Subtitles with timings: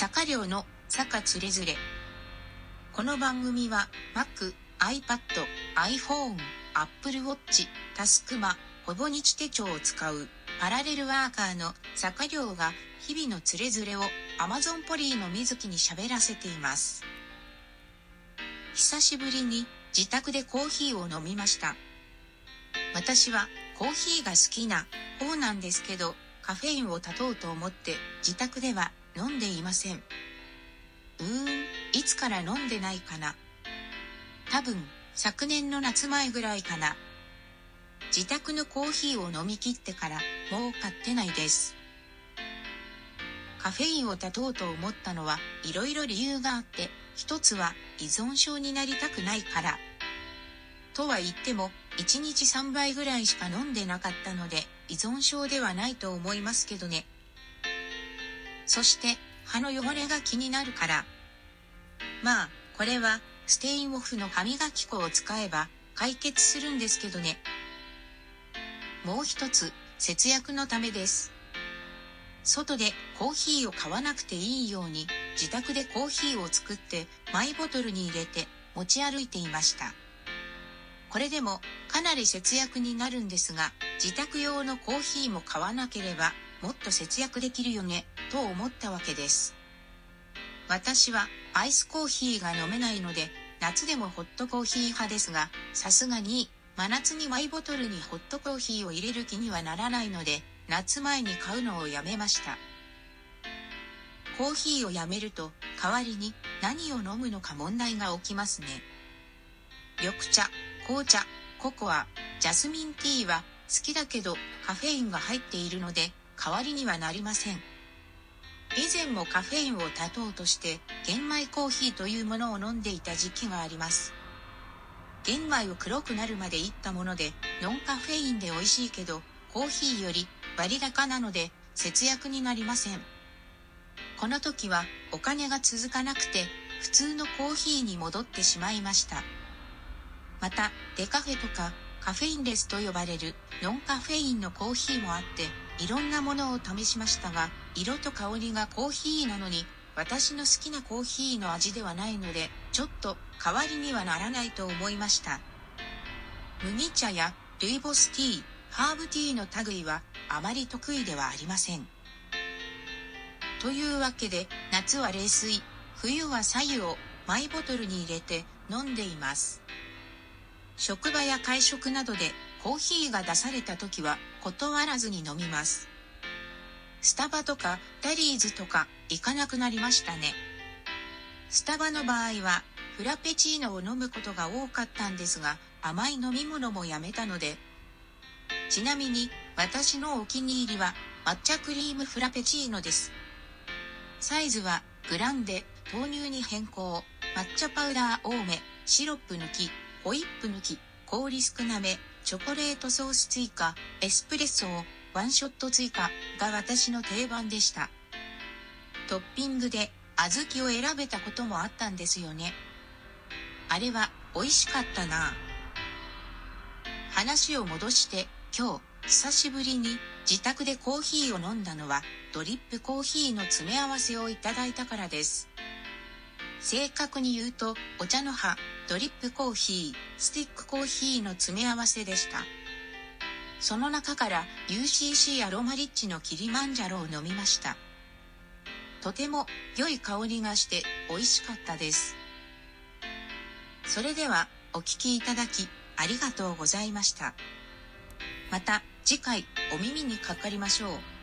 [0.00, 1.74] 坂寮の坂つれづれ。
[2.92, 5.18] この番組は Mac、iPad、
[5.74, 6.36] iPhone、
[6.72, 8.56] Apple Watch、タスクマ、
[8.86, 10.28] ほぼ日手帳を使う
[10.60, 14.02] パラレルワーカーの坂寮が日々のつれづれを
[14.38, 17.02] Amazon ポリーの水木に喋らせています。
[18.74, 21.74] 久しぶりに自宅でコーヒーを飲みました。
[22.94, 24.86] 私はコーヒーが好きな
[25.18, 29.96] 方なんですけど、カフェインを断とうと思って自宅では飲んでいません。
[29.96, 31.48] うーん、
[31.92, 33.34] いつから飲んでないかな。
[34.50, 34.76] 多分、
[35.14, 36.96] 昨年の夏前ぐらいかな。
[38.16, 40.16] 自宅のコーヒーを飲み切ってから
[40.52, 41.74] もう買ってないです。
[43.58, 49.78] カフェインを断とうと思ったのはいろいろ理由があって、一つは依存症になりたくないから。
[50.94, 57.04] とは言っても、1日3杯ぐらいしか飲んでなかったので、依存症ではないと思いますけどね。
[58.68, 61.04] そして、歯の汚れが気になるから。
[62.22, 67.38] まあ、これは、ステインオフの歯磨き粉を使えば解決するんですけどね。
[69.06, 71.32] もう一つ、節約のためです。
[72.44, 79.92] 外でコーヒーを買わなくていいように自宅でコーヒーを作ってマイボトルに入れて持ち歩いていました。
[81.10, 89.54] これでもかなり節約になるんですが自宅用のコーヒーも買わなければもっと節約できるよねと思ったわけです。
[90.68, 102.58] 私はアイスコーヒーが飲めないので夏でもホットコーヒー派ですがさすがに真夏にマイボトルにホットコーヒーを入れる気にはならないので夏前に買うのをやめました。
[104.36, 105.50] コーヒーをやめると
[105.82, 108.68] 代わりに何を飲むのか問題が起きますね。
[110.00, 110.48] 緑茶、
[110.86, 111.26] 紅茶、
[111.58, 112.06] ココア、
[112.38, 117.56] ジャスミンティーは好きだけどカフェインが入っているので代わりにはなりません。
[118.76, 124.12] 以前もカフェインを断とうとして玄米コーヒーというものを飲んでいた時期があります。
[125.24, 129.20] 玄米を黒くなるまでいったものでノンカフェインで美味しいけど
[129.52, 133.00] コーヒーより割高なので節約になりません。
[134.20, 136.44] この時はお金が続かなくて
[136.80, 139.22] 普通のコーヒーに戻ってしまいました。
[140.40, 149.64] またデカフェとかカフェインレスと呼ばれるノンカフェインのコーヒーもあっていろんなものを試しましたが色と香りがコーヒーなのに
[149.96, 155.40] 私の好きなコーヒーの味ではないのでちょっと代わりにはならないと思いました。
[156.64, 161.88] 麦茶やルイボスティー、ハーブティーの類はあまり得意ではありません。
[163.60, 165.62] というわけで夏は冷水、
[165.96, 166.96] 冬は白湯を
[167.26, 169.62] マイボトルに入れて飲んでいます。
[170.76, 172.18] 職場や会食などで
[172.62, 175.88] コーヒーが出された時は断らずに飲みます。
[177.00, 180.34] スタバとかダリーズとか行かなくなりましたね。
[181.48, 182.62] スタバの場合は
[182.96, 187.56] フラペチーノを飲むことが多かったんですが甘い飲み物もやめたので
[188.68, 193.12] ちなみに私のお気に入りは抹茶クリームフラペチーノです。
[194.20, 197.02] サイズはグランデ、豆乳に変更、
[197.36, 199.70] 抹茶パウダー多め、シロップ抜き、
[200.04, 204.84] ホイップ抜き、氷少なめ、チョコレートソース追加、エスプレッソを
[205.14, 207.88] ワンショット追加が私の定番でした。
[209.08, 212.52] トッピングで小豆を選べたこともあったんですよね。
[213.70, 215.32] あれは美味しかったな。
[217.12, 219.96] 話を戻して今日久しぶりに
[220.28, 222.02] 自宅でコーヒーを飲んだのは
[222.34, 225.48] ドリップコーヒーの詰め合わせをいただいたからです。
[226.60, 228.56] 正確に言うとお茶の葉、
[228.88, 232.38] ドリップコーヒー、スティックコーヒーの詰め合わせでした。
[233.60, 237.76] その中から UCC アロマリッチのキリマンジャロを飲みました。
[239.00, 242.16] とても良い香りがして美味しかったです。
[243.84, 247.34] それではお聞きいただきありがとうございました。
[248.50, 251.17] また次回お耳にかかりましょう。